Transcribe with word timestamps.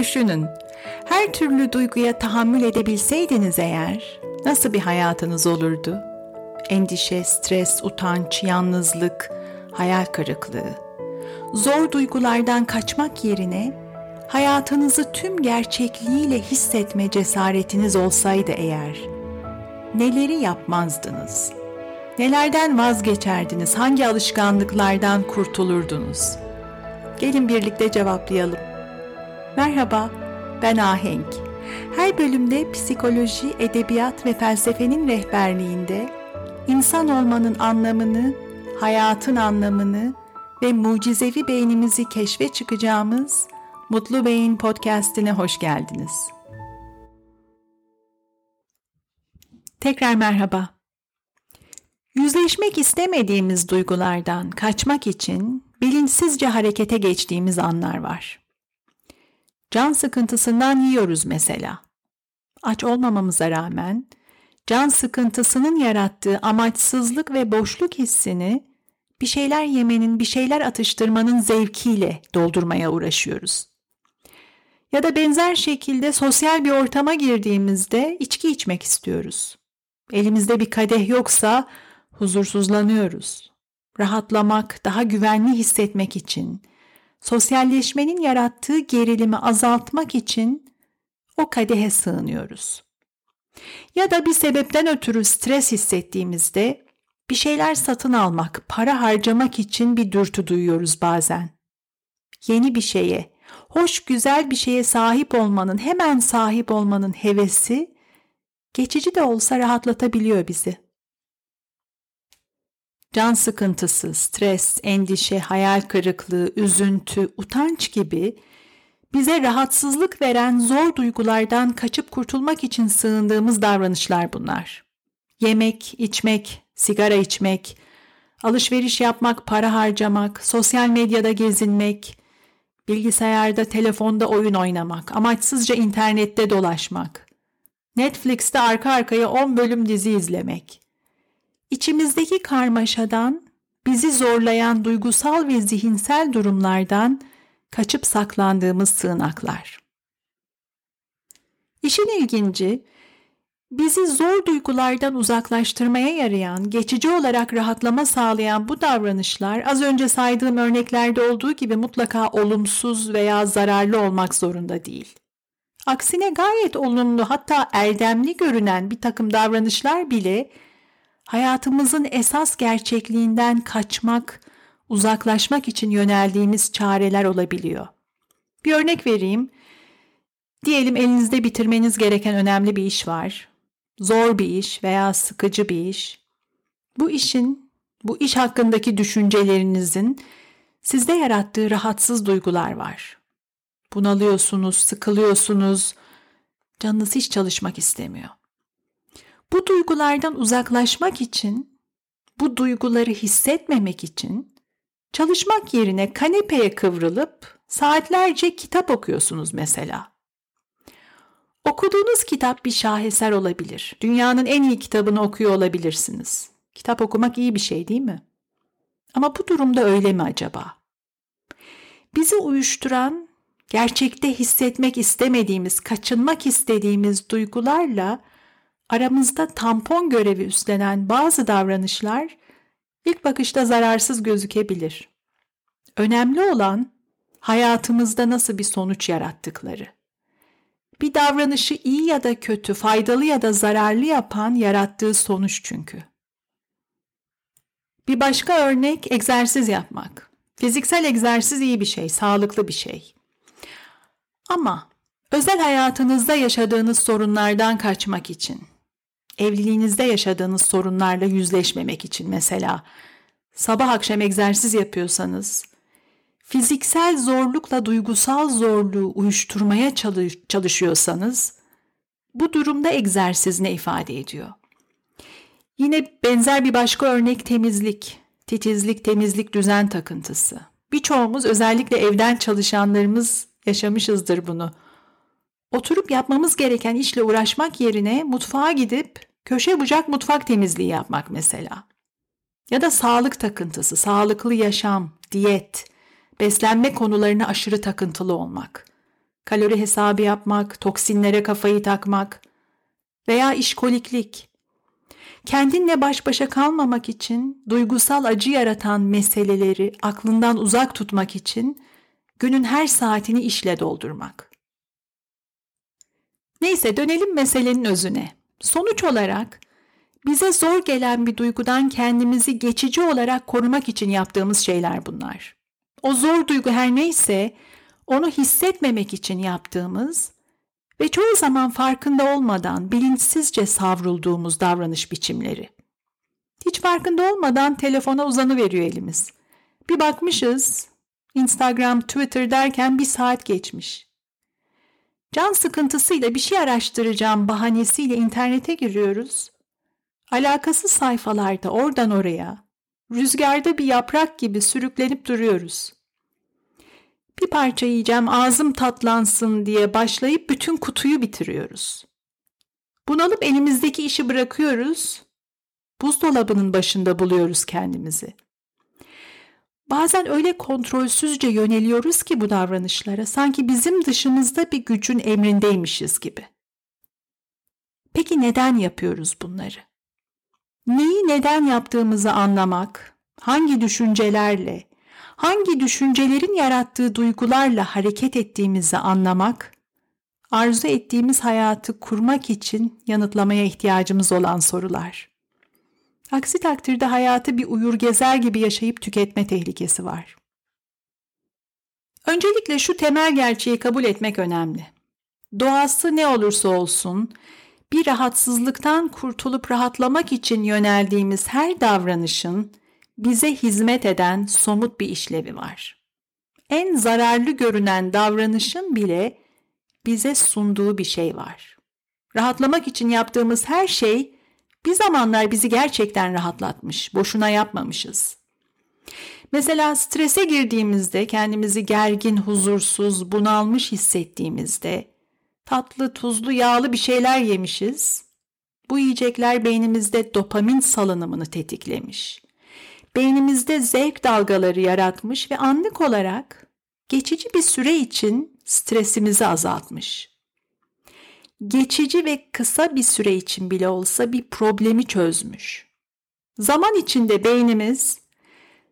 düşünün. 0.00 0.46
Her 1.04 1.32
türlü 1.32 1.72
duyguya 1.72 2.18
tahammül 2.18 2.62
edebilseydiniz 2.62 3.58
eğer 3.58 4.20
nasıl 4.44 4.72
bir 4.72 4.80
hayatınız 4.80 5.46
olurdu? 5.46 5.98
Endişe, 6.68 7.24
stres, 7.24 7.84
utanç, 7.84 8.42
yalnızlık, 8.42 9.30
hayal 9.72 10.04
kırıklığı. 10.04 10.70
Zor 11.54 11.92
duygulardan 11.92 12.64
kaçmak 12.64 13.24
yerine 13.24 13.72
hayatınızı 14.28 15.12
tüm 15.12 15.42
gerçekliğiyle 15.42 16.38
hissetme 16.38 17.10
cesaretiniz 17.10 17.96
olsaydı 17.96 18.52
eğer 18.52 18.96
neleri 19.94 20.34
yapmazdınız? 20.34 21.52
Nelerden 22.18 22.78
vazgeçerdiniz? 22.78 23.74
Hangi 23.74 24.06
alışkanlıklardan 24.06 25.22
kurtulurdunuz? 25.22 26.36
Gelin 27.20 27.48
birlikte 27.48 27.90
cevaplayalım. 27.90 28.75
Merhaba, 29.56 30.10
ben 30.62 30.76
Ahenk. 30.76 31.34
Her 31.96 32.18
bölümde 32.18 32.72
psikoloji, 32.72 33.54
edebiyat 33.58 34.26
ve 34.26 34.38
felsefenin 34.38 35.08
rehberliğinde 35.08 36.10
insan 36.68 37.08
olmanın 37.08 37.58
anlamını, 37.58 38.34
hayatın 38.80 39.36
anlamını 39.36 40.14
ve 40.62 40.72
mucizevi 40.72 41.48
beynimizi 41.48 42.08
keşfe 42.08 42.48
çıkacağımız 42.48 43.48
Mutlu 43.88 44.24
Beyin 44.24 44.56
podcast'ine 44.56 45.32
hoş 45.32 45.58
geldiniz. 45.58 46.28
Tekrar 49.80 50.14
merhaba. 50.14 50.68
Yüzleşmek 52.14 52.78
istemediğimiz 52.78 53.68
duygulardan 53.68 54.50
kaçmak 54.50 55.06
için 55.06 55.64
bilinçsizce 55.82 56.46
harekete 56.46 56.98
geçtiğimiz 56.98 57.58
anlar 57.58 57.98
var. 57.98 58.45
Can 59.70 59.92
sıkıntısından 59.92 60.80
yiyoruz 60.80 61.26
mesela. 61.26 61.82
Aç 62.62 62.84
olmamamıza 62.84 63.50
rağmen 63.50 64.06
can 64.66 64.88
sıkıntısının 64.88 65.76
yarattığı 65.76 66.38
amaçsızlık 66.38 67.30
ve 67.30 67.52
boşluk 67.52 67.94
hissini 67.94 68.66
bir 69.20 69.26
şeyler 69.26 69.64
yemenin, 69.64 70.18
bir 70.18 70.24
şeyler 70.24 70.60
atıştırmanın 70.60 71.40
zevkiyle 71.40 72.22
doldurmaya 72.34 72.92
uğraşıyoruz. 72.92 73.68
Ya 74.92 75.02
da 75.02 75.16
benzer 75.16 75.54
şekilde 75.54 76.12
sosyal 76.12 76.64
bir 76.64 76.70
ortama 76.70 77.14
girdiğimizde 77.14 78.16
içki 78.20 78.50
içmek 78.50 78.82
istiyoruz. 78.82 79.58
Elimizde 80.12 80.60
bir 80.60 80.70
kadeh 80.70 81.08
yoksa 81.08 81.68
huzursuzlanıyoruz. 82.12 83.52
Rahatlamak, 84.00 84.84
daha 84.84 85.02
güvenli 85.02 85.52
hissetmek 85.58 86.16
için, 86.16 86.62
sosyalleşmenin 87.28 88.20
yarattığı 88.20 88.78
gerilimi 88.78 89.36
azaltmak 89.36 90.14
için 90.14 90.74
o 91.36 91.50
kadehe 91.50 91.90
sığınıyoruz. 91.90 92.84
Ya 93.94 94.10
da 94.10 94.26
bir 94.26 94.32
sebepten 94.32 94.86
ötürü 94.86 95.24
stres 95.24 95.72
hissettiğimizde 95.72 96.86
bir 97.30 97.34
şeyler 97.34 97.74
satın 97.74 98.12
almak, 98.12 98.64
para 98.68 99.00
harcamak 99.00 99.58
için 99.58 99.96
bir 99.96 100.12
dürtü 100.12 100.46
duyuyoruz 100.46 101.02
bazen. 101.02 101.50
Yeni 102.46 102.74
bir 102.74 102.80
şeye, 102.80 103.32
hoş 103.68 104.00
güzel 104.00 104.50
bir 104.50 104.56
şeye 104.56 104.84
sahip 104.84 105.34
olmanın, 105.34 105.78
hemen 105.78 106.18
sahip 106.18 106.70
olmanın 106.70 107.12
hevesi 107.12 107.94
geçici 108.74 109.14
de 109.14 109.22
olsa 109.22 109.58
rahatlatabiliyor 109.58 110.48
bizi. 110.48 110.85
Can 113.12 113.34
sıkıntısı, 113.34 114.14
stres, 114.14 114.78
endişe, 114.82 115.38
hayal 115.38 115.80
kırıklığı, 115.80 116.52
üzüntü, 116.56 117.28
utanç 117.36 117.92
gibi 117.92 118.36
bize 119.14 119.42
rahatsızlık 119.42 120.22
veren 120.22 120.58
zor 120.58 120.96
duygulardan 120.96 121.72
kaçıp 121.72 122.10
kurtulmak 122.10 122.64
için 122.64 122.86
sığındığımız 122.86 123.62
davranışlar 123.62 124.32
bunlar. 124.32 124.84
Yemek, 125.40 125.94
içmek, 125.98 126.62
sigara 126.74 127.14
içmek, 127.14 127.76
alışveriş 128.42 129.00
yapmak, 129.00 129.46
para 129.46 129.74
harcamak, 129.74 130.44
sosyal 130.46 130.88
medyada 130.88 131.32
gezinmek, 131.32 132.18
bilgisayarda, 132.88 133.64
telefonda 133.64 134.26
oyun 134.26 134.54
oynamak, 134.54 135.16
amaçsızca 135.16 135.74
internette 135.74 136.50
dolaşmak, 136.50 137.26
Netflix'te 137.96 138.60
arka 138.60 138.92
arkaya 138.92 139.30
10 139.30 139.56
bölüm 139.56 139.88
dizi 139.88 140.10
izlemek. 140.10 140.85
İçimizdeki 141.70 142.38
karmaşadan, 142.42 143.46
bizi 143.86 144.12
zorlayan 144.12 144.84
duygusal 144.84 145.48
ve 145.48 145.60
zihinsel 145.60 146.32
durumlardan 146.32 147.20
kaçıp 147.70 148.06
saklandığımız 148.06 148.88
sığınaklar. 148.88 149.78
İşin 151.82 152.22
ilginci, 152.22 152.84
bizi 153.70 154.06
zor 154.06 154.46
duygulardan 154.46 155.14
uzaklaştırmaya 155.14 156.08
yarayan, 156.08 156.70
geçici 156.70 157.10
olarak 157.10 157.54
rahatlama 157.54 158.06
sağlayan 158.06 158.68
bu 158.68 158.80
davranışlar 158.80 159.62
az 159.66 159.82
önce 159.82 160.08
saydığım 160.08 160.56
örneklerde 160.56 161.22
olduğu 161.22 161.52
gibi 161.52 161.76
mutlaka 161.76 162.28
olumsuz 162.28 163.12
veya 163.12 163.46
zararlı 163.46 164.00
olmak 164.00 164.34
zorunda 164.34 164.84
değil. 164.84 165.14
Aksine 165.86 166.30
gayet 166.30 166.76
olumlu 166.76 167.30
hatta 167.30 167.68
erdemli 167.72 168.36
görünen 168.36 168.90
bir 168.90 169.00
takım 169.00 169.32
davranışlar 169.32 170.10
bile 170.10 170.50
hayatımızın 171.26 172.06
esas 172.10 172.56
gerçekliğinden 172.56 173.60
kaçmak, 173.60 174.40
uzaklaşmak 174.88 175.68
için 175.68 175.90
yöneldiğimiz 175.90 176.72
çareler 176.72 177.24
olabiliyor. 177.24 177.86
Bir 178.64 178.72
örnek 178.72 179.06
vereyim. 179.06 179.50
Diyelim 180.64 180.96
elinizde 180.96 181.44
bitirmeniz 181.44 181.98
gereken 181.98 182.34
önemli 182.34 182.76
bir 182.76 182.84
iş 182.84 183.08
var. 183.08 183.48
Zor 183.98 184.38
bir 184.38 184.48
iş 184.48 184.84
veya 184.84 185.14
sıkıcı 185.14 185.68
bir 185.68 185.84
iş. 185.84 186.20
Bu 186.98 187.10
işin, 187.10 187.70
bu 188.04 188.20
iş 188.20 188.36
hakkındaki 188.36 188.96
düşüncelerinizin 188.96 190.20
sizde 190.82 191.12
yarattığı 191.12 191.70
rahatsız 191.70 192.26
duygular 192.26 192.72
var. 192.72 193.18
Bunalıyorsunuz, 193.94 194.76
sıkılıyorsunuz, 194.76 195.94
canınız 196.80 197.14
hiç 197.14 197.30
çalışmak 197.30 197.78
istemiyor. 197.78 198.28
Bu 199.52 199.66
duygulardan 199.66 200.40
uzaklaşmak 200.40 201.20
için, 201.20 201.80
bu 202.40 202.56
duyguları 202.56 203.10
hissetmemek 203.10 204.04
için 204.04 204.54
çalışmak 205.12 205.74
yerine 205.74 206.12
kanepeye 206.12 206.74
kıvrılıp 206.74 207.58
saatlerce 207.68 208.56
kitap 208.56 208.90
okuyorsunuz 208.90 209.54
mesela. 209.54 210.12
Okuduğunuz 211.64 212.24
kitap 212.24 212.64
bir 212.64 212.70
şaheser 212.70 213.32
olabilir. 213.32 213.96
Dünyanın 214.00 214.46
en 214.46 214.62
iyi 214.62 214.78
kitabını 214.78 215.22
okuyor 215.22 215.54
olabilirsiniz. 215.54 216.50
Kitap 216.74 217.02
okumak 217.02 217.38
iyi 217.38 217.54
bir 217.54 217.60
şey 217.60 217.88
değil 217.88 218.00
mi? 218.00 218.22
Ama 219.14 219.36
bu 219.36 219.46
durumda 219.46 219.84
öyle 219.84 220.12
mi 220.12 220.22
acaba? 220.22 220.76
Bizi 222.14 222.36
uyuşturan, 222.36 223.28
gerçekte 223.68 224.34
hissetmek 224.34 224.98
istemediğimiz, 224.98 225.80
kaçınmak 225.80 226.46
istediğimiz 226.46 227.28
duygularla 227.30 228.20
aramızda 228.88 229.46
tampon 229.46 230.10
görevi 230.10 230.44
üstlenen 230.44 231.08
bazı 231.08 231.46
davranışlar 231.46 232.36
ilk 233.04 233.24
bakışta 233.24 233.64
zararsız 233.64 234.22
gözükebilir. 234.22 235.08
Önemli 235.96 236.42
olan 236.42 236.92
hayatımızda 237.40 238.30
nasıl 238.30 238.58
bir 238.58 238.64
sonuç 238.64 239.08
yarattıkları. 239.08 239.86
Bir 241.00 241.14
davranışı 241.14 241.78
iyi 241.84 242.06
ya 242.06 242.22
da 242.22 242.40
kötü, 242.40 242.74
faydalı 242.74 243.24
ya 243.24 243.42
da 243.42 243.52
zararlı 243.52 244.04
yapan 244.04 244.54
yarattığı 244.54 245.14
sonuç 245.14 245.60
çünkü. 245.64 246.04
Bir 248.08 248.20
başka 248.20 248.58
örnek 248.58 249.12
egzersiz 249.12 249.68
yapmak. 249.68 250.30
Fiziksel 250.56 251.04
egzersiz 251.04 251.60
iyi 251.60 251.80
bir 251.80 251.84
şey, 251.84 252.08
sağlıklı 252.08 252.68
bir 252.68 252.72
şey. 252.72 253.14
Ama 254.48 254.88
özel 255.32 255.58
hayatınızda 255.58 256.34
yaşadığınız 256.34 256.98
sorunlardan 256.98 257.78
kaçmak 257.78 258.30
için, 258.30 258.60
evliliğinizde 259.38 260.02
yaşadığınız 260.02 260.62
sorunlarla 260.62 261.24
yüzleşmemek 261.24 262.04
için 262.04 262.30
mesela 262.30 262.82
sabah 263.54 263.88
akşam 263.88 264.20
egzersiz 264.20 264.74
yapıyorsanız, 264.74 265.64
fiziksel 266.44 267.18
zorlukla 267.18 267.86
duygusal 267.86 268.48
zorluğu 268.48 269.12
uyuşturmaya 269.14 269.94
çalışıyorsanız 270.48 271.52
bu 272.34 272.52
durumda 272.52 272.90
egzersiz 272.90 273.60
ne 273.60 273.72
ifade 273.72 274.18
ediyor? 274.18 274.48
Yine 275.78 276.18
benzer 276.24 276.64
bir 276.64 276.74
başka 276.74 277.06
örnek 277.06 277.46
temizlik, 277.46 278.20
titizlik, 278.46 279.04
temizlik, 279.04 279.54
düzen 279.54 279.88
takıntısı. 279.88 280.60
Birçoğumuz 280.92 281.44
özellikle 281.44 281.96
evden 281.96 282.36
çalışanlarımız 282.36 283.48
yaşamışızdır 283.66 284.46
bunu. 284.46 284.72
Oturup 285.76 286.10
yapmamız 286.10 286.56
gereken 286.56 286.94
işle 286.94 287.22
uğraşmak 287.22 287.80
yerine 287.80 288.24
mutfağa 288.24 288.72
gidip 288.72 289.28
köşe 289.44 289.80
bucak 289.80 290.08
mutfak 290.08 290.46
temizliği 290.46 290.88
yapmak 290.88 291.30
mesela. 291.30 291.84
Ya 292.70 292.80
da 292.80 292.90
sağlık 292.90 293.40
takıntısı, 293.40 293.96
sağlıklı 293.96 294.54
yaşam, 294.54 295.10
diyet, 295.32 295.84
beslenme 296.40 296.94
konularına 296.94 297.46
aşırı 297.46 297.80
takıntılı 297.80 298.34
olmak. 298.34 298.84
kalori 299.44 299.80
hesabı 299.80 300.22
yapmak, 300.22 300.80
toksinlere 300.80 301.42
kafayı 301.42 301.82
takmak 301.82 302.42
veya 303.28 303.54
işkoliklik. 303.54 304.48
Kendinle 305.46 306.00
baş 306.00 306.26
başa 306.26 306.48
kalmamak 306.48 307.08
için, 307.08 307.64
duygusal 307.68 308.24
acı 308.24 308.50
yaratan 308.50 309.00
meseleleri 309.00 309.92
aklından 310.02 310.56
uzak 310.56 310.94
tutmak 310.94 311.36
için 311.36 311.82
günün 312.38 312.64
her 312.64 312.86
saatini 312.86 313.40
işle 313.40 313.78
doldurmak. 313.78 314.45
Neyse 316.60 316.96
dönelim 316.96 317.34
meselenin 317.34 317.84
özüne. 317.84 318.32
Sonuç 318.60 319.04
olarak 319.04 319.60
bize 320.26 320.52
zor 320.52 320.84
gelen 320.84 321.26
bir 321.26 321.36
duygudan 321.36 321.88
kendimizi 321.88 322.58
geçici 322.58 323.02
olarak 323.02 323.46
korumak 323.46 323.88
için 323.88 324.10
yaptığımız 324.10 324.58
şeyler 324.58 325.06
bunlar. 325.06 325.56
O 326.02 326.14
zor 326.14 326.46
duygu 326.46 326.70
her 326.70 326.94
neyse 326.94 327.54
onu 328.06 328.28
hissetmemek 328.30 329.14
için 329.14 329.38
yaptığımız 329.38 330.32
ve 331.00 331.08
çoğu 331.08 331.36
zaman 331.36 331.70
farkında 331.70 332.36
olmadan 332.36 332.92
bilinçsizce 332.92 333.66
savrulduğumuz 333.66 334.60
davranış 334.60 335.12
biçimleri. 335.12 335.70
Hiç 336.66 336.80
farkında 336.80 337.32
olmadan 337.32 337.74
telefona 337.74 338.26
uzanı 338.26 338.56
veriyor 338.56 338.84
elimiz. 338.84 339.30
Bir 339.90 340.00
bakmışız 340.00 340.88
Instagram, 341.34 342.00
Twitter 342.00 342.50
derken 342.50 342.98
bir 342.98 343.04
saat 343.04 343.44
geçmiş. 343.44 344.08
Can 345.32 345.52
sıkıntısıyla 345.52 346.34
bir 346.34 346.40
şey 346.40 346.58
araştıracağım 346.58 347.48
bahanesiyle 347.48 348.16
internete 348.16 348.74
giriyoruz. 348.74 349.50
Alakasız 350.30 350.90
sayfalarda 350.90 351.70
oradan 351.70 352.10
oraya, 352.10 352.64
rüzgarda 353.12 353.78
bir 353.78 353.84
yaprak 353.84 354.38
gibi 354.38 354.60
sürüklenip 354.60 355.26
duruyoruz. 355.26 355.92
Bir 357.42 357.46
parça 357.46 357.86
yiyeceğim 357.86 358.28
ağzım 358.28 358.72
tatlansın 358.72 359.66
diye 359.66 359.94
başlayıp 359.94 360.50
bütün 360.50 360.76
kutuyu 360.76 361.22
bitiriyoruz. 361.22 362.04
Bunalıp 363.08 363.44
elimizdeki 363.44 364.06
işi 364.06 364.28
bırakıyoruz, 364.28 365.22
buzdolabının 366.02 366.72
başında 366.72 367.18
buluyoruz 367.18 367.64
kendimizi. 367.64 368.45
Bazen 369.90 370.28
öyle 370.28 370.58
kontrolsüzce 370.58 371.48
yöneliyoruz 371.48 372.22
ki 372.22 372.40
bu 372.40 372.50
davranışlara 372.50 373.26
sanki 373.26 373.68
bizim 373.68 374.04
dışımızda 374.04 374.70
bir 374.72 374.84
gücün 374.84 375.18
emrindeymişiz 375.18 376.20
gibi. 376.20 376.46
Peki 378.12 378.40
neden 378.40 378.76
yapıyoruz 378.76 379.36
bunları? 379.42 379.78
Neyi 380.86 381.28
neden 381.28 381.66
yaptığımızı 381.66 382.32
anlamak, 382.32 383.16
hangi 383.40 383.80
düşüncelerle, 383.80 384.84
hangi 385.16 385.80
düşüncelerin 385.80 386.54
yarattığı 386.54 387.14
duygularla 387.14 387.84
hareket 387.96 388.36
ettiğimizi 388.36 388.96
anlamak, 388.96 389.72
arzu 390.50 390.88
ettiğimiz 390.88 391.40
hayatı 391.40 392.00
kurmak 392.00 392.50
için 392.50 393.02
yanıtlamaya 393.06 393.64
ihtiyacımız 393.64 394.32
olan 394.32 394.60
sorular. 394.60 395.35
Aksi 396.30 396.60
takdirde 396.60 397.04
hayatı 397.04 397.58
bir 397.58 397.66
uyur 397.66 397.94
gezer 397.94 398.36
gibi 398.36 398.58
yaşayıp 398.58 399.00
tüketme 399.00 399.46
tehlikesi 399.46 400.04
var. 400.04 400.36
Öncelikle 402.26 402.78
şu 402.78 402.96
temel 402.96 403.34
gerçeği 403.34 403.78
kabul 403.78 404.04
etmek 404.04 404.38
önemli. 404.38 404.86
Doğası 405.60 406.16
ne 406.16 406.26
olursa 406.26 406.68
olsun, 406.68 407.32
bir 407.92 408.06
rahatsızlıktan 408.06 409.08
kurtulup 409.08 409.70
rahatlamak 409.70 410.32
için 410.32 410.62
yöneldiğimiz 410.62 411.48
her 411.48 411.80
davranışın 411.80 412.72
bize 413.18 413.54
hizmet 413.54 414.06
eden 414.06 414.46
somut 414.46 415.00
bir 415.00 415.08
işlevi 415.08 415.56
var. 415.56 416.02
En 416.70 416.96
zararlı 416.96 417.50
görünen 417.50 418.12
davranışın 418.12 418.96
bile 418.96 419.38
bize 420.06 420.34
sunduğu 420.34 420.98
bir 420.98 421.04
şey 421.04 421.36
var. 421.36 421.76
Rahatlamak 422.36 422.88
için 422.88 423.08
yaptığımız 423.08 423.68
her 423.68 423.86
şey 423.86 424.35
bir 424.86 424.94
zamanlar 424.94 425.50
bizi 425.50 425.68
gerçekten 425.68 426.32
rahatlatmış, 426.34 427.14
boşuna 427.14 427.48
yapmamışız. 427.50 428.36
Mesela 429.52 429.96
strese 429.96 430.44
girdiğimizde, 430.44 431.26
kendimizi 431.26 431.86
gergin, 431.86 432.36
huzursuz, 432.36 433.32
bunalmış 433.32 433.92
hissettiğimizde 433.92 435.10
tatlı, 435.64 436.14
tuzlu, 436.14 436.52
yağlı 436.52 436.92
bir 436.92 436.96
şeyler 436.96 437.40
yemişiz. 437.40 438.24
Bu 438.90 438.98
yiyecekler 438.98 439.64
beynimizde 439.64 440.34
dopamin 440.34 440.80
salınımını 440.80 441.46
tetiklemiş. 441.46 442.42
Beynimizde 443.16 443.80
zevk 443.80 444.24
dalgaları 444.24 444.80
yaratmış 444.80 445.50
ve 445.50 445.56
anlık 445.56 446.00
olarak 446.00 446.66
geçici 447.08 447.48
bir 447.54 447.62
süre 447.62 447.96
için 447.96 448.60
stresimizi 448.64 449.46
azaltmış 449.46 450.35
geçici 451.68 452.24
ve 452.24 452.48
kısa 452.52 452.96
bir 452.96 453.02
süre 453.02 453.34
için 453.34 453.70
bile 453.70 453.88
olsa 453.88 454.32
bir 454.32 454.42
problemi 454.42 455.06
çözmüş. 455.06 455.86
Zaman 456.58 456.94
içinde 456.94 457.44
beynimiz 457.44 458.20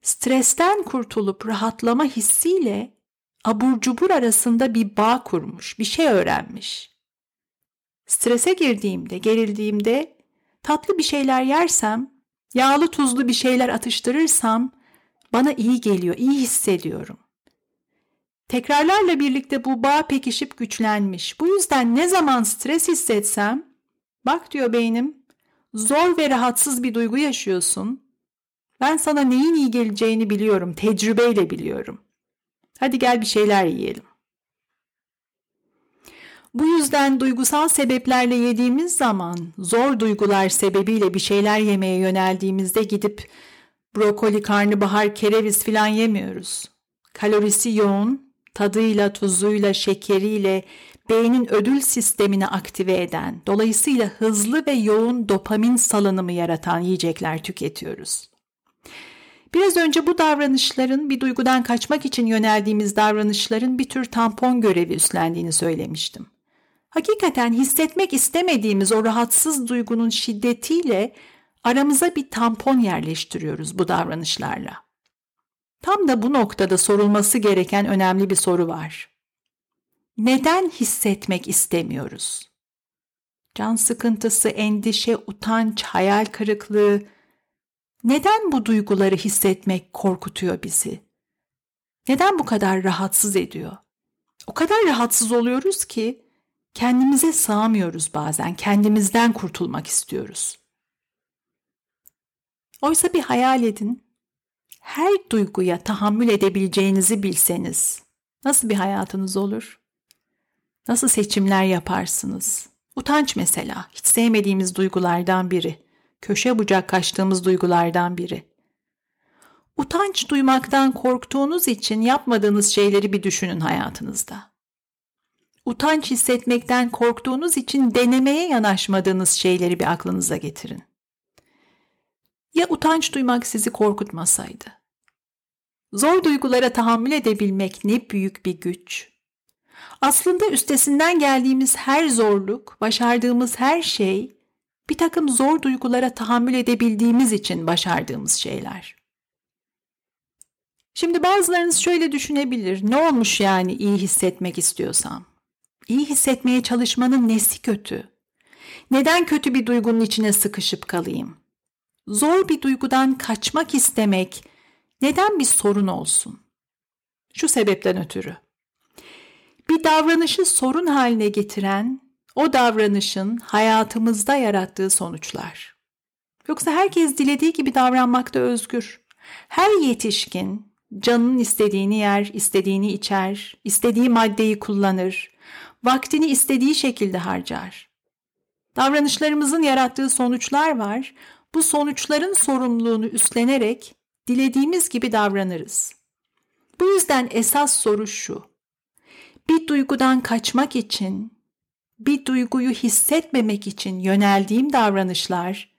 stresten 0.02 0.82
kurtulup 0.82 1.46
rahatlama 1.46 2.04
hissiyle 2.04 2.94
abur 3.44 3.80
cubur 3.80 4.10
arasında 4.10 4.74
bir 4.74 4.96
bağ 4.96 5.22
kurmuş, 5.22 5.78
bir 5.78 5.84
şey 5.84 6.06
öğrenmiş. 6.06 6.94
Strese 8.06 8.52
girdiğimde, 8.52 9.18
gerildiğimde 9.18 10.16
tatlı 10.62 10.98
bir 10.98 11.02
şeyler 11.02 11.42
yersem, 11.42 12.10
yağlı 12.54 12.90
tuzlu 12.90 13.28
bir 13.28 13.32
şeyler 13.32 13.68
atıştırırsam 13.68 14.72
bana 15.32 15.52
iyi 15.52 15.80
geliyor, 15.80 16.16
iyi 16.18 16.40
hissediyorum. 16.40 17.18
Tekrarlarla 18.48 19.20
birlikte 19.20 19.64
bu 19.64 19.82
bağ 19.82 20.06
pekişip 20.06 20.56
güçlenmiş. 20.56 21.40
Bu 21.40 21.46
yüzden 21.46 21.96
ne 21.96 22.08
zaman 22.08 22.42
stres 22.42 22.88
hissetsem, 22.88 23.66
bak 24.26 24.50
diyor 24.50 24.72
beynim, 24.72 25.16
zor 25.74 26.18
ve 26.18 26.30
rahatsız 26.30 26.82
bir 26.82 26.94
duygu 26.94 27.18
yaşıyorsun. 27.18 28.04
Ben 28.80 28.96
sana 28.96 29.20
neyin 29.20 29.54
iyi 29.54 29.70
geleceğini 29.70 30.30
biliyorum, 30.30 30.74
tecrübeyle 30.74 31.50
biliyorum. 31.50 32.00
Hadi 32.78 32.98
gel 32.98 33.20
bir 33.20 33.26
şeyler 33.26 33.66
yiyelim. 33.66 34.02
Bu 36.54 36.66
yüzden 36.66 37.20
duygusal 37.20 37.68
sebeplerle 37.68 38.34
yediğimiz 38.34 38.96
zaman, 38.96 39.36
zor 39.58 39.98
duygular 39.98 40.48
sebebiyle 40.48 41.14
bir 41.14 41.20
şeyler 41.20 41.58
yemeye 41.58 41.98
yöneldiğimizde 41.98 42.82
gidip 42.82 43.30
brokoli, 43.96 44.42
karnabahar, 44.42 45.14
kereviz 45.14 45.64
filan 45.64 45.86
yemiyoruz. 45.86 46.70
Kalorisi 47.12 47.74
yoğun, 47.74 48.33
tadıyla, 48.54 49.12
tuzuyla, 49.12 49.74
şekeriyle 49.74 50.64
beynin 51.10 51.54
ödül 51.54 51.80
sistemini 51.80 52.46
aktive 52.46 53.02
eden, 53.02 53.42
dolayısıyla 53.46 54.06
hızlı 54.06 54.66
ve 54.66 54.72
yoğun 54.72 55.28
dopamin 55.28 55.76
salınımı 55.76 56.32
yaratan 56.32 56.80
yiyecekler 56.80 57.42
tüketiyoruz. 57.42 58.30
Biraz 59.54 59.76
önce 59.76 60.06
bu 60.06 60.18
davranışların 60.18 61.10
bir 61.10 61.20
duygudan 61.20 61.62
kaçmak 61.62 62.04
için 62.04 62.26
yöneldiğimiz 62.26 62.96
davranışların 62.96 63.78
bir 63.78 63.88
tür 63.88 64.04
tampon 64.04 64.60
görevi 64.60 64.94
üstlendiğini 64.94 65.52
söylemiştim. 65.52 66.26
Hakikaten 66.90 67.52
hissetmek 67.52 68.12
istemediğimiz 68.12 68.92
o 68.92 69.04
rahatsız 69.04 69.68
duygunun 69.68 70.08
şiddetiyle 70.08 71.12
aramıza 71.64 72.16
bir 72.16 72.30
tampon 72.30 72.78
yerleştiriyoruz 72.78 73.78
bu 73.78 73.88
davranışlarla. 73.88 74.84
Tam 75.84 76.08
da 76.08 76.22
bu 76.22 76.32
noktada 76.32 76.78
sorulması 76.78 77.38
gereken 77.38 77.86
önemli 77.86 78.30
bir 78.30 78.34
soru 78.34 78.68
var. 78.68 79.10
Neden 80.16 80.70
hissetmek 80.70 81.48
istemiyoruz? 81.48 82.50
Can 83.54 83.76
sıkıntısı, 83.76 84.48
endişe, 84.48 85.16
utanç, 85.16 85.82
hayal 85.82 86.24
kırıklığı. 86.24 87.02
Neden 88.04 88.52
bu 88.52 88.66
duyguları 88.66 89.16
hissetmek 89.16 89.92
korkutuyor 89.92 90.62
bizi? 90.62 91.00
Neden 92.08 92.38
bu 92.38 92.44
kadar 92.44 92.82
rahatsız 92.82 93.36
ediyor? 93.36 93.76
O 94.46 94.54
kadar 94.54 94.78
rahatsız 94.86 95.32
oluyoruz 95.32 95.84
ki 95.84 96.24
kendimize 96.74 97.32
sığamıyoruz 97.32 98.14
bazen. 98.14 98.54
Kendimizden 98.54 99.32
kurtulmak 99.32 99.86
istiyoruz. 99.86 100.58
Oysa 102.82 103.12
bir 103.12 103.22
hayal 103.22 103.62
edin 103.62 104.03
her 104.84 105.12
duyguya 105.30 105.78
tahammül 105.78 106.28
edebileceğinizi 106.28 107.22
bilseniz 107.22 108.02
nasıl 108.44 108.68
bir 108.68 108.74
hayatınız 108.74 109.36
olur? 109.36 109.80
Nasıl 110.88 111.08
seçimler 111.08 111.64
yaparsınız? 111.64 112.68
Utanç 112.96 113.36
mesela 113.36 113.88
hiç 113.92 114.06
sevmediğimiz 114.06 114.74
duygulardan 114.74 115.50
biri. 115.50 115.84
Köşe 116.20 116.58
bucak 116.58 116.88
kaçtığımız 116.88 117.44
duygulardan 117.44 118.18
biri. 118.18 118.44
Utanç 119.76 120.28
duymaktan 120.28 120.92
korktuğunuz 120.92 121.68
için 121.68 122.00
yapmadığınız 122.00 122.66
şeyleri 122.66 123.12
bir 123.12 123.22
düşünün 123.22 123.60
hayatınızda. 123.60 124.50
Utanç 125.64 126.10
hissetmekten 126.10 126.90
korktuğunuz 126.90 127.56
için 127.56 127.94
denemeye 127.94 128.48
yanaşmadığınız 128.48 129.30
şeyleri 129.30 129.80
bir 129.80 129.92
aklınıza 129.92 130.36
getirin. 130.36 130.82
Ya 132.54 132.66
utanç 132.68 133.14
duymak 133.14 133.46
sizi 133.46 133.70
korkutmasaydı? 133.70 134.64
Zor 135.92 136.24
duygulara 136.24 136.72
tahammül 136.72 137.12
edebilmek 137.12 137.84
ne 137.84 138.10
büyük 138.10 138.46
bir 138.46 138.60
güç. 138.60 139.10
Aslında 140.00 140.48
üstesinden 140.48 141.18
geldiğimiz 141.18 141.76
her 141.76 142.08
zorluk, 142.08 142.76
başardığımız 142.80 143.58
her 143.58 143.82
şey 143.82 144.36
bir 144.90 144.98
takım 144.98 145.28
zor 145.28 145.62
duygulara 145.62 146.14
tahammül 146.14 146.54
edebildiğimiz 146.54 147.32
için 147.32 147.66
başardığımız 147.66 148.32
şeyler. 148.32 148.96
Şimdi 150.94 151.22
bazılarınız 151.22 151.76
şöyle 151.76 152.12
düşünebilir. 152.12 152.90
Ne 152.90 152.96
olmuş 152.96 153.40
yani 153.40 153.74
iyi 153.74 153.98
hissetmek 153.98 154.58
istiyorsam? 154.58 155.24
İyi 155.88 156.06
hissetmeye 156.06 156.62
çalışmanın 156.62 157.28
nesi 157.28 157.62
kötü? 157.62 158.08
Neden 158.90 159.26
kötü 159.26 159.54
bir 159.54 159.66
duygunun 159.66 160.00
içine 160.00 160.32
sıkışıp 160.32 160.88
kalayım? 160.88 161.43
Zor 162.08 162.48
bir 162.48 162.62
duygudan 162.62 163.18
kaçmak 163.18 163.74
istemek 163.74 164.44
neden 165.02 165.38
bir 165.38 165.44
sorun 165.44 165.86
olsun? 165.86 166.40
Şu 167.34 167.48
sebepten 167.48 168.04
ötürü. 168.04 168.36
Bir 169.68 169.84
davranışı 169.84 170.44
sorun 170.44 170.86
haline 170.86 171.28
getiren 171.28 172.00
o 172.34 172.52
davranışın 172.52 173.36
hayatımızda 173.36 174.36
yarattığı 174.36 174.90
sonuçlar. 174.90 175.74
Yoksa 176.48 176.70
herkes 176.70 177.18
dilediği 177.18 177.52
gibi 177.52 177.74
davranmakta 177.74 178.38
özgür. 178.38 179.00
Her 179.48 179.82
yetişkin 179.82 180.72
canının 180.98 181.38
istediğini 181.38 181.96
yer, 181.98 182.30
istediğini 182.32 182.92
içer, 182.92 183.54
istediği 183.64 184.08
maddeyi 184.08 184.58
kullanır, 184.58 185.30
vaktini 185.84 186.26
istediği 186.26 186.74
şekilde 186.74 187.18
harcar. 187.18 187.88
Davranışlarımızın 188.76 189.62
yarattığı 189.62 190.10
sonuçlar 190.10 190.78
var. 190.78 191.14
Bu 191.54 191.62
sonuçların 191.62 192.32
sorumluluğunu 192.32 193.06
üstlenerek 193.06 193.94
dilediğimiz 194.28 194.88
gibi 194.88 195.12
davranırız. 195.12 195.92
Bu 196.80 196.84
yüzden 196.84 197.28
esas 197.30 197.76
soru 197.76 198.06
şu. 198.06 198.44
Bir 199.48 199.66
duygudan 199.66 200.20
kaçmak 200.20 200.76
için, 200.76 201.32
bir 201.98 202.24
duyguyu 202.24 202.70
hissetmemek 202.70 203.66
için 203.66 203.98
yöneldiğim 203.98 204.72
davranışlar 204.72 205.74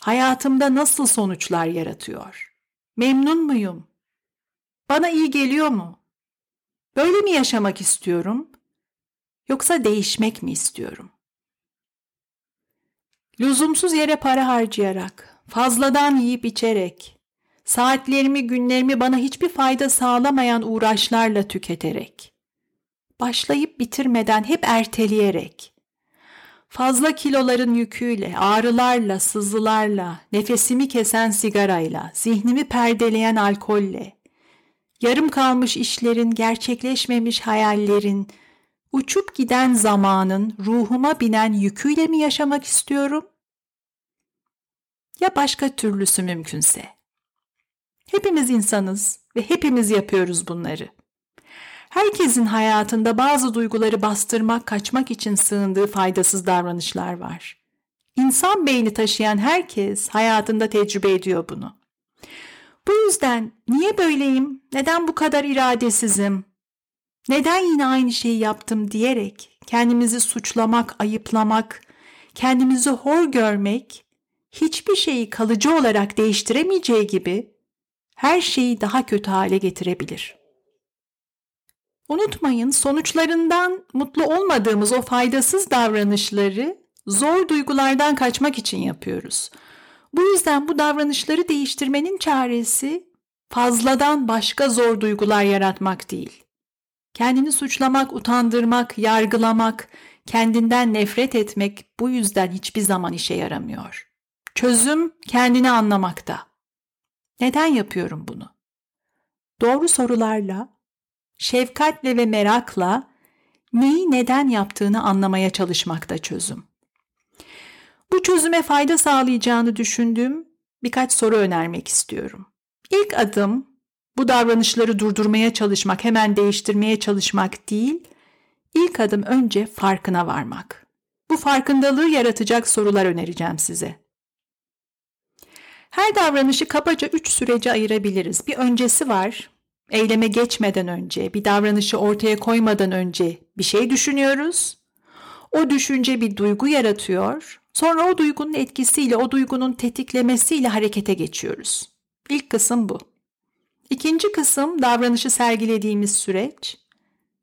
hayatımda 0.00 0.74
nasıl 0.74 1.06
sonuçlar 1.06 1.66
yaratıyor? 1.66 2.54
Memnun 2.96 3.46
muyum? 3.46 3.86
Bana 4.88 5.10
iyi 5.10 5.30
geliyor 5.30 5.68
mu? 5.68 5.98
Böyle 6.96 7.20
mi 7.20 7.30
yaşamak 7.30 7.80
istiyorum? 7.80 8.48
Yoksa 9.48 9.84
değişmek 9.84 10.42
mi 10.42 10.52
istiyorum? 10.52 11.11
Lüzumsuz 13.42 13.92
yere 13.92 14.16
para 14.16 14.46
harcayarak, 14.46 15.42
fazladan 15.48 16.16
yiyip 16.16 16.44
içerek, 16.44 17.16
saatlerimi, 17.64 18.46
günlerimi 18.46 19.00
bana 19.00 19.16
hiçbir 19.16 19.48
fayda 19.48 19.88
sağlamayan 19.88 20.72
uğraşlarla 20.72 21.42
tüketerek, 21.42 22.32
başlayıp 23.20 23.80
bitirmeden 23.80 24.44
hep 24.44 24.60
erteleyerek, 24.62 25.74
fazla 26.68 27.14
kiloların 27.14 27.74
yüküyle, 27.74 28.34
ağrılarla, 28.38 29.20
sızılarla, 29.20 30.20
nefesimi 30.32 30.88
kesen 30.88 31.30
sigarayla, 31.30 32.10
zihnimi 32.14 32.64
perdeleyen 32.64 33.36
alkolle, 33.36 34.12
yarım 35.00 35.28
kalmış 35.28 35.76
işlerin, 35.76 36.30
gerçekleşmemiş 36.30 37.40
hayallerin, 37.40 38.28
uçup 38.92 39.34
giden 39.34 39.74
zamanın 39.74 40.54
ruhuma 40.66 41.20
binen 41.20 41.52
yüküyle 41.52 42.06
mi 42.06 42.18
yaşamak 42.18 42.64
istiyorum? 42.64 43.24
Ya 45.22 45.36
başka 45.36 45.68
türlüsü 45.68 46.22
mümkünse? 46.22 46.84
Hepimiz 48.10 48.50
insanız 48.50 49.20
ve 49.36 49.42
hepimiz 49.48 49.90
yapıyoruz 49.90 50.48
bunları. 50.48 50.88
Herkesin 51.90 52.46
hayatında 52.46 53.18
bazı 53.18 53.54
duyguları 53.54 54.02
bastırmak, 54.02 54.66
kaçmak 54.66 55.10
için 55.10 55.34
sığındığı 55.34 55.86
faydasız 55.86 56.46
davranışlar 56.46 57.12
var. 57.12 57.58
İnsan 58.16 58.66
beyni 58.66 58.92
taşıyan 58.92 59.38
herkes 59.38 60.08
hayatında 60.08 60.68
tecrübe 60.68 61.12
ediyor 61.12 61.48
bunu. 61.48 61.76
Bu 62.88 62.92
yüzden 62.92 63.52
niye 63.68 63.98
böyleyim, 63.98 64.62
neden 64.72 65.08
bu 65.08 65.14
kadar 65.14 65.44
iradesizim, 65.44 66.44
neden 67.28 67.58
yine 67.58 67.86
aynı 67.86 68.12
şeyi 68.12 68.38
yaptım 68.38 68.90
diyerek 68.90 69.58
kendimizi 69.66 70.20
suçlamak, 70.20 70.96
ayıplamak, 70.98 71.80
kendimizi 72.34 72.90
hor 72.90 73.24
görmek 73.24 74.04
hiçbir 74.52 74.96
şeyi 74.96 75.30
kalıcı 75.30 75.74
olarak 75.76 76.16
değiştiremeyeceği 76.16 77.06
gibi 77.06 77.50
her 78.16 78.40
şeyi 78.40 78.80
daha 78.80 79.06
kötü 79.06 79.30
hale 79.30 79.58
getirebilir. 79.58 80.36
Unutmayın 82.08 82.70
sonuçlarından 82.70 83.84
mutlu 83.92 84.24
olmadığımız 84.24 84.92
o 84.92 85.02
faydasız 85.02 85.70
davranışları 85.70 86.76
zor 87.06 87.48
duygulardan 87.48 88.14
kaçmak 88.14 88.58
için 88.58 88.78
yapıyoruz. 88.78 89.50
Bu 90.12 90.22
yüzden 90.22 90.68
bu 90.68 90.78
davranışları 90.78 91.48
değiştirmenin 91.48 92.18
çaresi 92.18 93.06
fazladan 93.48 94.28
başka 94.28 94.68
zor 94.68 95.00
duygular 95.00 95.42
yaratmak 95.42 96.10
değil. 96.10 96.44
Kendini 97.14 97.52
suçlamak, 97.52 98.12
utandırmak, 98.12 98.98
yargılamak, 98.98 99.88
kendinden 100.26 100.94
nefret 100.94 101.34
etmek 101.34 102.00
bu 102.00 102.10
yüzden 102.10 102.50
hiçbir 102.50 102.80
zaman 102.80 103.12
işe 103.12 103.34
yaramıyor. 103.34 104.11
Çözüm 104.54 105.12
kendini 105.28 105.70
anlamakta. 105.70 106.46
Neden 107.40 107.66
yapıyorum 107.66 108.28
bunu? 108.28 108.52
Doğru 109.60 109.88
sorularla, 109.88 110.68
şefkatle 111.38 112.16
ve 112.16 112.26
merakla 112.26 113.10
neyi 113.72 114.10
neden 114.10 114.48
yaptığını 114.48 115.02
anlamaya 115.02 115.50
çalışmakta 115.50 116.18
çözüm. 116.18 116.64
Bu 118.12 118.22
çözüme 118.22 118.62
fayda 118.62 118.98
sağlayacağını 118.98 119.76
düşündüğüm 119.76 120.48
birkaç 120.82 121.12
soru 121.12 121.36
önermek 121.36 121.88
istiyorum. 121.88 122.46
İlk 122.90 123.18
adım 123.18 123.66
bu 124.16 124.28
davranışları 124.28 124.98
durdurmaya 124.98 125.54
çalışmak, 125.54 126.04
hemen 126.04 126.36
değiştirmeye 126.36 127.00
çalışmak 127.00 127.70
değil, 127.70 128.08
ilk 128.74 129.00
adım 129.00 129.22
önce 129.22 129.66
farkına 129.66 130.26
varmak. 130.26 130.86
Bu 131.30 131.36
farkındalığı 131.36 132.08
yaratacak 132.08 132.68
sorular 132.68 133.06
önereceğim 133.06 133.58
size. 133.58 134.01
Her 135.92 136.14
davranışı 136.14 136.68
kabaca 136.68 137.08
üç 137.08 137.28
sürece 137.28 137.72
ayırabiliriz. 137.72 138.46
Bir 138.46 138.56
öncesi 138.56 139.08
var. 139.08 139.50
Eyleme 139.90 140.26
geçmeden 140.26 140.88
önce, 140.88 141.34
bir 141.34 141.44
davranışı 141.44 141.98
ortaya 141.98 142.36
koymadan 142.36 142.92
önce 142.92 143.38
bir 143.58 143.62
şey 143.62 143.90
düşünüyoruz. 143.90 144.78
O 145.50 145.70
düşünce 145.70 146.20
bir 146.20 146.36
duygu 146.36 146.68
yaratıyor. 146.68 147.60
Sonra 147.72 148.10
o 148.10 148.18
duygunun 148.18 148.54
etkisiyle, 148.54 149.16
o 149.16 149.30
duygunun 149.30 149.72
tetiklemesiyle 149.72 150.68
harekete 150.68 151.14
geçiyoruz. 151.14 151.88
İlk 152.30 152.50
kısım 152.50 152.88
bu. 152.88 152.98
İkinci 153.90 154.32
kısım 154.32 154.82
davranışı 154.82 155.30
sergilediğimiz 155.30 156.16
süreç. 156.16 156.78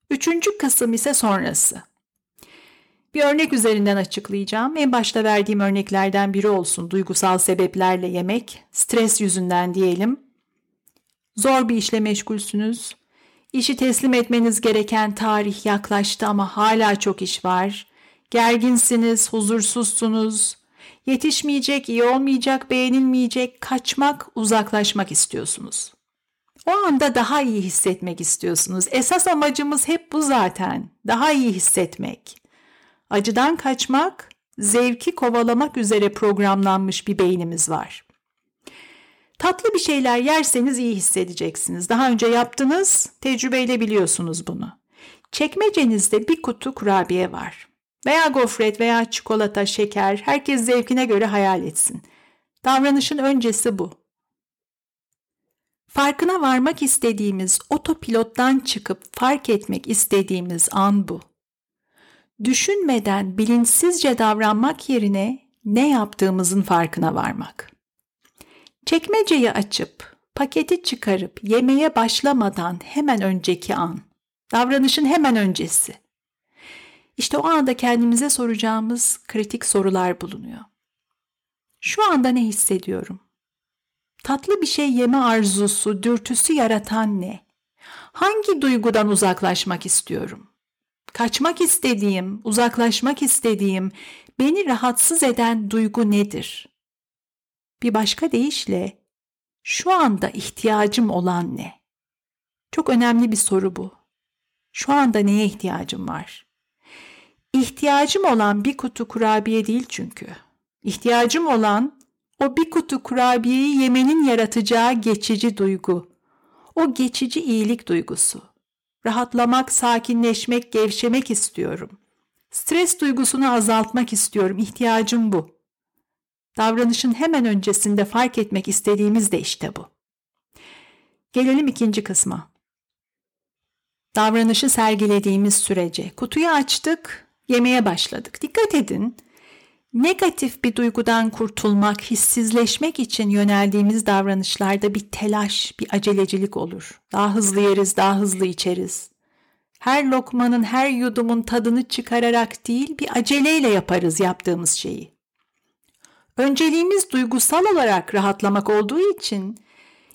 Üçüncü 0.09 0.57
kısım 0.57 0.93
ise 0.93 1.13
sonrası. 1.13 1.83
Bir 3.13 3.23
örnek 3.23 3.53
üzerinden 3.53 3.97
açıklayacağım. 3.97 4.77
En 4.77 4.91
başta 4.91 5.23
verdiğim 5.23 5.59
örneklerden 5.59 6.33
biri 6.33 6.47
olsun. 6.49 6.91
Duygusal 6.91 7.37
sebeplerle 7.37 8.07
yemek, 8.07 8.63
stres 8.71 9.21
yüzünden 9.21 9.73
diyelim. 9.73 10.19
Zor 11.35 11.69
bir 11.69 11.75
işle 11.75 11.99
meşgulsünüz. 11.99 12.95
İşi 13.53 13.75
teslim 13.75 14.13
etmeniz 14.13 14.61
gereken 14.61 15.15
tarih 15.15 15.65
yaklaştı 15.65 16.27
ama 16.27 16.57
hala 16.57 16.95
çok 16.95 17.21
iş 17.21 17.45
var. 17.45 17.87
Gerginsiniz, 18.31 19.33
huzursuzsunuz. 19.33 20.57
Yetişmeyecek, 21.05 21.89
iyi 21.89 22.03
olmayacak, 22.03 22.69
beğenilmeyecek, 22.69 23.61
kaçmak, 23.61 24.27
uzaklaşmak 24.35 25.11
istiyorsunuz. 25.11 25.93
O 26.65 26.71
anda 26.71 27.15
daha 27.15 27.41
iyi 27.41 27.61
hissetmek 27.61 28.21
istiyorsunuz. 28.21 28.85
Esas 28.91 29.27
amacımız 29.27 29.87
hep 29.87 30.11
bu 30.11 30.21
zaten. 30.21 30.89
Daha 31.07 31.31
iyi 31.31 31.53
hissetmek. 31.53 32.41
Acıdan 33.09 33.55
kaçmak, 33.55 34.29
zevki 34.57 35.15
kovalamak 35.15 35.77
üzere 35.77 36.09
programlanmış 36.09 37.07
bir 37.07 37.19
beynimiz 37.19 37.69
var. 37.69 38.05
Tatlı 39.39 39.73
bir 39.73 39.79
şeyler 39.79 40.17
yerseniz 40.17 40.77
iyi 40.77 40.95
hissedeceksiniz. 40.95 41.89
Daha 41.89 42.11
önce 42.11 42.27
yaptınız, 42.27 43.09
tecrübeyle 43.21 43.79
biliyorsunuz 43.79 44.47
bunu. 44.47 44.79
Çekmecenizde 45.31 46.27
bir 46.27 46.41
kutu 46.41 46.75
kurabiye 46.75 47.31
var. 47.31 47.67
Veya 48.05 48.27
gofret 48.27 48.79
veya 48.79 49.11
çikolata, 49.11 49.65
şeker, 49.65 50.21
herkes 50.25 50.65
zevkine 50.65 51.05
göre 51.05 51.25
hayal 51.25 51.63
etsin. 51.63 52.01
Davranışın 52.65 53.17
öncesi 53.17 53.79
bu. 53.79 53.91
Farkına 55.87 56.41
varmak 56.41 56.83
istediğimiz 56.83 57.59
otopilottan 57.69 58.59
çıkıp 58.59 59.19
fark 59.19 59.49
etmek 59.49 59.87
istediğimiz 59.87 60.69
an 60.71 61.07
bu. 61.07 61.28
Düşünmeden 62.43 63.37
bilinçsizce 63.37 64.17
davranmak 64.17 64.89
yerine 64.89 65.49
ne 65.65 65.89
yaptığımızın 65.89 66.61
farkına 66.61 67.15
varmak. 67.15 67.71
Çekmeceyi 68.85 69.51
açıp 69.51 70.17
paketi 70.35 70.83
çıkarıp 70.83 71.39
yemeye 71.43 71.95
başlamadan 71.95 72.79
hemen 72.83 73.21
önceki 73.21 73.75
an. 73.75 73.99
Davranışın 74.51 75.05
hemen 75.05 75.35
öncesi. 75.35 75.95
İşte 77.17 77.37
o 77.37 77.47
anda 77.47 77.77
kendimize 77.77 78.29
soracağımız 78.29 79.19
kritik 79.27 79.65
sorular 79.65 80.21
bulunuyor. 80.21 80.61
Şu 81.79 82.11
anda 82.11 82.29
ne 82.29 82.41
hissediyorum? 82.41 83.19
Tatlı 84.23 84.61
bir 84.61 84.67
şey 84.67 84.91
yeme 84.91 85.17
arzusu, 85.17 86.03
dürtüsü 86.03 86.53
yaratan 86.53 87.21
ne? 87.21 87.45
Hangi 88.11 88.61
duygudan 88.61 89.07
uzaklaşmak 89.07 89.85
istiyorum? 89.85 90.48
Kaçmak 91.13 91.61
istediğim, 91.61 92.41
uzaklaşmak 92.43 93.21
istediğim, 93.21 93.91
beni 94.39 94.65
rahatsız 94.65 95.23
eden 95.23 95.71
duygu 95.71 96.11
nedir? 96.11 96.69
Bir 97.83 97.93
başka 97.93 98.31
deyişle 98.31 98.99
şu 99.63 99.91
anda 99.93 100.29
ihtiyacım 100.29 101.09
olan 101.09 101.57
ne? 101.57 101.79
Çok 102.71 102.89
önemli 102.89 103.31
bir 103.31 103.37
soru 103.37 103.75
bu. 103.75 103.91
Şu 104.71 104.93
anda 104.93 105.19
neye 105.19 105.45
ihtiyacım 105.45 106.07
var? 106.07 106.47
İhtiyacım 107.53 108.25
olan 108.25 108.65
bir 108.65 108.77
kutu 108.77 109.07
kurabiye 109.07 109.67
değil 109.67 109.85
çünkü. 109.89 110.27
İhtiyacım 110.83 111.47
olan 111.47 111.99
o 112.39 112.57
bir 112.57 112.69
kutu 112.69 113.03
kurabiyeyi 113.03 113.81
yemenin 113.81 114.23
yaratacağı 114.23 114.93
geçici 114.93 115.57
duygu. 115.57 116.09
O 116.75 116.93
geçici 116.93 117.41
iyilik 117.41 117.87
duygusu. 117.87 118.48
Rahatlamak, 119.05 119.71
sakinleşmek, 119.71 120.71
gevşemek 120.71 121.31
istiyorum. 121.31 121.89
Stres 122.51 123.01
duygusunu 123.01 123.53
azaltmak 123.53 124.13
istiyorum. 124.13 124.57
İhtiyacım 124.57 125.31
bu. 125.31 125.59
Davranışın 126.57 127.13
hemen 127.13 127.45
öncesinde 127.45 128.05
fark 128.05 128.37
etmek 128.37 128.67
istediğimiz 128.67 129.31
de 129.31 129.39
işte 129.39 129.75
bu. 129.75 129.87
Gelelim 131.33 131.67
ikinci 131.67 132.03
kısma. 132.03 132.51
Davranışı 134.15 134.69
sergilediğimiz 134.69 135.55
sürece 135.55 136.15
kutuyu 136.15 136.47
açtık, 136.47 137.27
yemeye 137.47 137.85
başladık. 137.85 138.41
Dikkat 138.41 138.75
edin. 138.75 139.17
Negatif 139.93 140.63
bir 140.63 140.75
duygudan 140.75 141.29
kurtulmak, 141.29 142.01
hissizleşmek 142.01 142.99
için 142.99 143.29
yöneldiğimiz 143.29 144.05
davranışlarda 144.05 144.95
bir 144.95 144.99
telaş, 144.99 145.73
bir 145.79 145.87
acelecilik 145.91 146.57
olur. 146.57 147.01
Daha 147.11 147.35
hızlı 147.35 147.61
yeriz, 147.61 147.97
daha 147.97 148.17
hızlı 148.17 148.45
içeriz. 148.45 149.09
Her 149.79 150.05
lokmanın, 150.05 150.63
her 150.63 150.89
yudumun 150.89 151.41
tadını 151.41 151.83
çıkararak 151.87 152.67
değil, 152.67 152.97
bir 152.97 153.17
aceleyle 153.17 153.69
yaparız 153.69 154.19
yaptığımız 154.19 154.71
şeyi. 154.71 155.11
Önceliğimiz 156.37 157.11
duygusal 157.11 157.65
olarak 157.73 158.15
rahatlamak 158.15 158.69
olduğu 158.69 159.11
için 159.17 159.57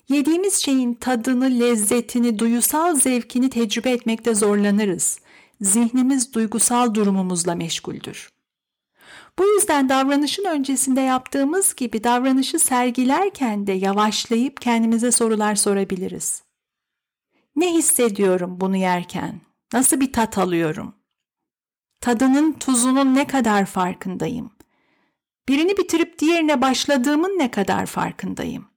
yediğimiz 0.09 0.53
şeyin 0.53 0.93
tadını, 0.93 1.59
lezzetini, 1.59 2.39
duyusal 2.39 2.95
zevkini 2.95 3.49
tecrübe 3.49 3.91
etmekte 3.91 4.35
zorlanırız. 4.35 5.19
Zihnimiz 5.61 6.33
duygusal 6.33 6.93
durumumuzla 6.93 7.55
meşguldür. 7.55 8.34
Bu 9.39 9.45
yüzden 9.45 9.89
davranışın 9.89 10.45
öncesinde 10.45 11.01
yaptığımız 11.01 11.75
gibi 11.75 12.03
davranışı 12.03 12.59
sergilerken 12.59 13.67
de 13.67 13.71
yavaşlayıp 13.71 14.61
kendimize 14.61 15.11
sorular 15.11 15.55
sorabiliriz. 15.55 16.43
Ne 17.55 17.73
hissediyorum 17.73 18.61
bunu 18.61 18.75
yerken? 18.75 19.41
Nasıl 19.73 19.99
bir 19.99 20.13
tat 20.13 20.37
alıyorum? 20.37 20.95
Tadının, 22.01 22.53
tuzunun 22.53 23.15
ne 23.15 23.27
kadar 23.27 23.65
farkındayım? 23.65 24.51
Birini 25.49 25.77
bitirip 25.77 26.19
diğerine 26.19 26.61
başladığımın 26.61 27.39
ne 27.39 27.51
kadar 27.51 27.85
farkındayım? 27.85 28.67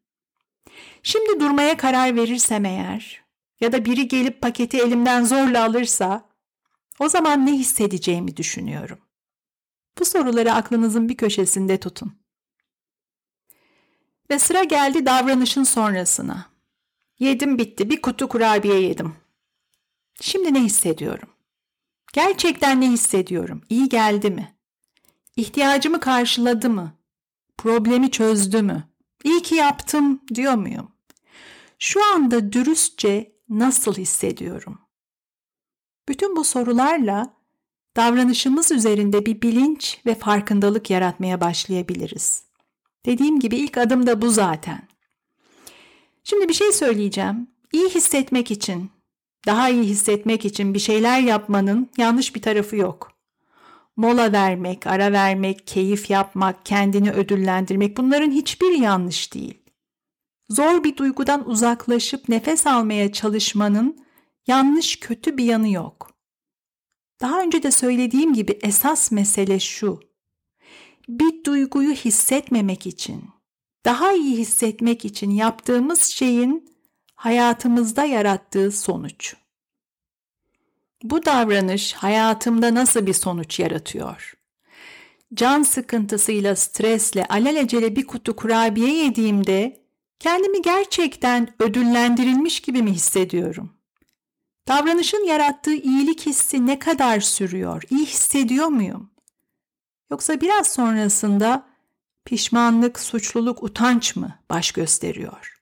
Şimdi 1.02 1.40
durmaya 1.40 1.76
karar 1.76 2.16
verirsem 2.16 2.64
eğer 2.64 3.22
ya 3.60 3.72
da 3.72 3.84
biri 3.84 4.08
gelip 4.08 4.42
paketi 4.42 4.78
elimden 4.78 5.24
zorla 5.24 5.64
alırsa 5.64 6.28
o 6.98 7.08
zaman 7.08 7.46
ne 7.46 7.52
hissedeceğimi 7.52 8.36
düşünüyorum. 8.36 8.98
Bu 9.98 10.04
soruları 10.04 10.52
aklınızın 10.52 11.08
bir 11.08 11.16
köşesinde 11.16 11.80
tutun. 11.80 12.18
Ve 14.30 14.38
sıra 14.38 14.64
geldi 14.64 15.06
davranışın 15.06 15.64
sonrasına. 15.64 16.50
Yedim 17.18 17.58
bitti, 17.58 17.90
bir 17.90 18.02
kutu 18.02 18.28
kurabiye 18.28 18.80
yedim. 18.80 19.16
Şimdi 20.20 20.54
ne 20.54 20.60
hissediyorum? 20.60 21.28
Gerçekten 22.12 22.80
ne 22.80 22.90
hissediyorum? 22.90 23.62
İyi 23.68 23.88
geldi 23.88 24.30
mi? 24.30 24.56
İhtiyacımı 25.36 26.00
karşıladı 26.00 26.70
mı? 26.70 26.92
Problemi 27.58 28.10
çözdü 28.10 28.62
mü? 28.62 28.88
İyi 29.24 29.42
ki 29.42 29.54
yaptım 29.54 30.22
diyor 30.34 30.54
muyum? 30.54 30.92
Şu 31.78 32.14
anda 32.14 32.52
dürüstçe 32.52 33.32
nasıl 33.48 33.94
hissediyorum? 33.94 34.80
Bütün 36.08 36.36
bu 36.36 36.44
sorularla 36.44 37.37
davranışımız 37.98 38.72
üzerinde 38.72 39.26
bir 39.26 39.42
bilinç 39.42 39.98
ve 40.06 40.14
farkındalık 40.14 40.90
yaratmaya 40.90 41.40
başlayabiliriz. 41.40 42.42
Dediğim 43.06 43.40
gibi 43.40 43.56
ilk 43.56 43.78
adım 43.78 44.06
da 44.06 44.22
bu 44.22 44.30
zaten. 44.30 44.88
Şimdi 46.24 46.48
bir 46.48 46.54
şey 46.54 46.72
söyleyeceğim. 46.72 47.48
İyi 47.72 47.88
hissetmek 47.88 48.50
için, 48.50 48.90
daha 49.46 49.70
iyi 49.70 49.82
hissetmek 49.82 50.44
için 50.44 50.74
bir 50.74 50.78
şeyler 50.78 51.20
yapmanın 51.20 51.90
yanlış 51.96 52.34
bir 52.34 52.42
tarafı 52.42 52.76
yok. 52.76 53.12
Mola 53.96 54.32
vermek, 54.32 54.86
ara 54.86 55.12
vermek, 55.12 55.66
keyif 55.66 56.10
yapmak, 56.10 56.66
kendini 56.66 57.12
ödüllendirmek 57.12 57.96
bunların 57.96 58.30
hiçbir 58.30 58.78
yanlış 58.78 59.34
değil. 59.34 59.58
Zor 60.48 60.84
bir 60.84 60.96
duygudan 60.96 61.48
uzaklaşıp 61.48 62.28
nefes 62.28 62.66
almaya 62.66 63.12
çalışmanın 63.12 63.98
yanlış 64.46 65.00
kötü 65.00 65.36
bir 65.36 65.44
yanı 65.44 65.68
yok. 65.68 66.17
Daha 67.20 67.42
önce 67.42 67.62
de 67.62 67.70
söylediğim 67.70 68.34
gibi 68.34 68.58
esas 68.62 69.12
mesele 69.12 69.60
şu. 69.60 70.00
Bir 71.08 71.44
duyguyu 71.44 71.92
hissetmemek 71.92 72.86
için, 72.86 73.24
daha 73.84 74.12
iyi 74.12 74.36
hissetmek 74.36 75.04
için 75.04 75.30
yaptığımız 75.30 76.02
şeyin 76.02 76.78
hayatımızda 77.14 78.04
yarattığı 78.04 78.72
sonuç. 78.72 79.36
Bu 81.02 81.24
davranış 81.24 81.92
hayatımda 81.92 82.74
nasıl 82.74 83.06
bir 83.06 83.12
sonuç 83.12 83.60
yaratıyor? 83.60 84.34
Can 85.34 85.62
sıkıntısıyla, 85.62 86.56
stresle, 86.56 87.26
alelacele 87.26 87.96
bir 87.96 88.06
kutu 88.06 88.36
kurabiye 88.36 89.04
yediğimde 89.04 89.84
kendimi 90.18 90.62
gerçekten 90.62 91.54
ödüllendirilmiş 91.58 92.60
gibi 92.60 92.82
mi 92.82 92.92
hissediyorum? 92.92 93.77
Davranışın 94.68 95.24
yarattığı 95.24 95.74
iyilik 95.74 96.26
hissi 96.26 96.66
ne 96.66 96.78
kadar 96.78 97.20
sürüyor? 97.20 97.82
İyi 97.90 98.06
hissediyor 98.06 98.66
muyum? 98.66 99.10
Yoksa 100.10 100.40
biraz 100.40 100.66
sonrasında 100.66 101.66
pişmanlık, 102.24 103.00
suçluluk, 103.00 103.62
utanç 103.62 104.16
mı 104.16 104.38
baş 104.50 104.72
gösteriyor? 104.72 105.60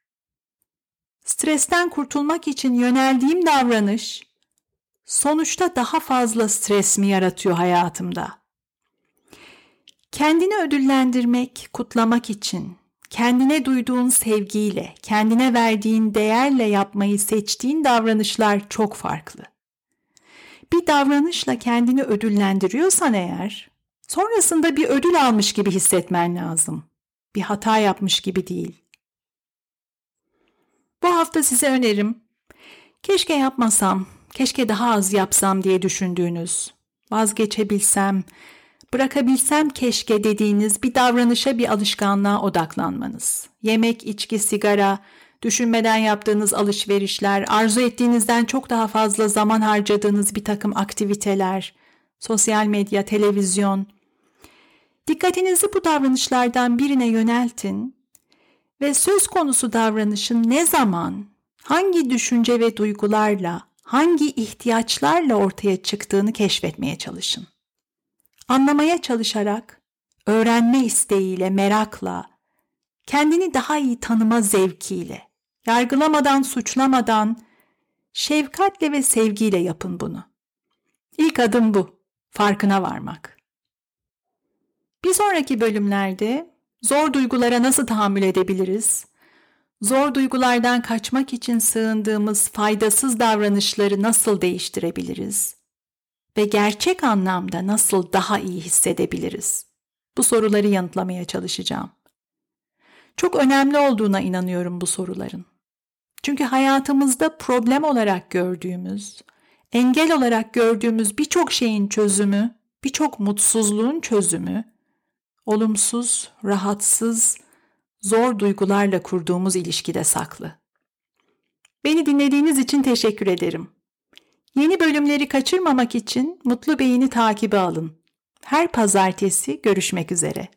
Stresten 1.24 1.90
kurtulmak 1.90 2.48
için 2.48 2.74
yöneldiğim 2.74 3.46
davranış 3.46 4.26
sonuçta 5.04 5.76
daha 5.76 6.00
fazla 6.00 6.48
stres 6.48 6.98
mi 6.98 7.06
yaratıyor 7.06 7.54
hayatımda? 7.54 8.38
Kendini 10.12 10.56
ödüllendirmek, 10.56 11.68
kutlamak 11.72 12.30
için 12.30 12.76
kendine 13.10 13.64
duyduğun 13.64 14.08
sevgiyle, 14.08 14.94
kendine 15.02 15.54
verdiğin 15.54 16.14
değerle 16.14 16.64
yapmayı 16.64 17.18
seçtiğin 17.18 17.84
davranışlar 17.84 18.68
çok 18.68 18.94
farklı. 18.94 19.42
Bir 20.72 20.86
davranışla 20.86 21.58
kendini 21.58 22.02
ödüllendiriyorsan 22.02 23.14
eğer, 23.14 23.70
sonrasında 24.08 24.76
bir 24.76 24.88
ödül 24.88 25.26
almış 25.26 25.52
gibi 25.52 25.70
hissetmen 25.70 26.36
lazım. 26.36 26.84
Bir 27.34 27.40
hata 27.40 27.78
yapmış 27.78 28.20
gibi 28.20 28.46
değil. 28.46 28.84
Bu 31.02 31.08
hafta 31.08 31.42
size 31.42 31.70
önerim, 31.70 32.20
keşke 33.02 33.34
yapmasam, 33.34 34.06
keşke 34.32 34.68
daha 34.68 34.90
az 34.92 35.12
yapsam 35.12 35.62
diye 35.62 35.82
düşündüğünüz, 35.82 36.74
vazgeçebilsem, 37.10 38.24
bırakabilsem 38.94 39.68
keşke 39.68 40.24
dediğiniz 40.24 40.82
bir 40.82 40.94
davranışa 40.94 41.58
bir 41.58 41.72
alışkanlığa 41.72 42.42
odaklanmanız. 42.42 43.48
Yemek, 43.62 44.04
içki, 44.04 44.38
sigara, 44.38 44.98
düşünmeden 45.42 45.96
yaptığınız 45.96 46.54
alışverişler, 46.54 47.44
arzu 47.48 47.80
ettiğinizden 47.80 48.44
çok 48.44 48.70
daha 48.70 48.86
fazla 48.86 49.28
zaman 49.28 49.60
harcadığınız 49.60 50.34
bir 50.34 50.44
takım 50.44 50.76
aktiviteler, 50.76 51.74
sosyal 52.20 52.66
medya, 52.66 53.04
televizyon. 53.04 53.86
Dikkatinizi 55.06 55.66
bu 55.74 55.84
davranışlardan 55.84 56.78
birine 56.78 57.06
yöneltin 57.06 57.96
ve 58.80 58.94
söz 58.94 59.26
konusu 59.26 59.72
davranışın 59.72 60.50
ne 60.50 60.66
zaman, 60.66 61.26
hangi 61.62 62.10
düşünce 62.10 62.60
ve 62.60 62.76
duygularla, 62.76 63.62
hangi 63.82 64.30
ihtiyaçlarla 64.30 65.34
ortaya 65.34 65.82
çıktığını 65.82 66.32
keşfetmeye 66.32 66.98
çalışın. 66.98 67.46
Anlamaya 68.48 69.02
çalışarak, 69.02 69.82
öğrenme 70.26 70.84
isteğiyle, 70.84 71.50
merakla, 71.50 72.30
kendini 73.06 73.54
daha 73.54 73.78
iyi 73.78 74.00
tanıma 74.00 74.40
zevkiyle, 74.40 75.22
yargılamadan, 75.66 76.42
suçlamadan, 76.42 77.46
Şefkatle 78.18 78.92
ve 78.92 79.02
sevgiyle 79.02 79.58
yapın 79.58 80.00
bunu. 80.00 80.24
İlk 81.18 81.38
adım 81.38 81.74
bu. 81.74 82.00
Farkına 82.30 82.82
varmak. 82.82 83.36
Bir 85.04 85.14
sonraki 85.14 85.60
bölümlerde 85.60 86.54
zor 86.82 87.12
duygulara 87.12 87.62
nasıl 87.62 87.86
tahammül 87.86 88.22
edebiliriz? 88.22 89.06
Zor 89.82 90.14
duygulardan 90.14 90.82
kaçmak 90.82 91.32
için 91.32 91.58
sığındığımız 91.58 92.48
faydasız 92.48 93.20
davranışları 93.20 94.02
nasıl 94.02 94.40
değiştirebiliriz? 94.40 95.56
Ve 96.36 96.44
gerçek 96.44 97.04
anlamda 97.04 97.66
nasıl 97.66 98.12
daha 98.12 98.38
iyi 98.38 98.60
hissedebiliriz? 98.60 99.66
Bu 100.16 100.22
soruları 100.22 100.66
yanıtlamaya 100.66 101.24
çalışacağım. 101.24 101.90
Çok 103.16 103.36
önemli 103.36 103.78
olduğuna 103.78 104.20
inanıyorum 104.20 104.80
bu 104.80 104.86
soruların. 104.86 105.44
Çünkü 106.22 106.44
hayatımızda 106.44 107.36
problem 107.36 107.84
olarak 107.84 108.30
gördüğümüz, 108.30 109.22
engel 109.72 110.12
olarak 110.12 110.54
gördüğümüz 110.54 111.18
birçok 111.18 111.52
şeyin 111.52 111.88
çözümü, 111.88 112.58
birçok 112.84 113.20
mutsuzluğun 113.20 114.00
çözümü, 114.00 114.64
olumsuz, 115.46 116.30
rahatsız, 116.44 117.38
zor 118.00 118.38
duygularla 118.38 119.02
kurduğumuz 119.02 119.56
ilişkide 119.56 120.04
saklı. 120.04 120.52
Beni 121.84 122.06
dinlediğiniz 122.06 122.58
için 122.58 122.82
teşekkür 122.82 123.26
ederim. 123.26 123.75
Yeni 124.56 124.80
bölümleri 124.80 125.28
kaçırmamak 125.28 125.94
için 125.94 126.40
Mutlu 126.44 126.78
Beyin'i 126.78 127.08
takibe 127.10 127.58
alın. 127.58 127.92
Her 128.44 128.72
pazartesi 128.72 129.62
görüşmek 129.62 130.12
üzere. 130.12 130.48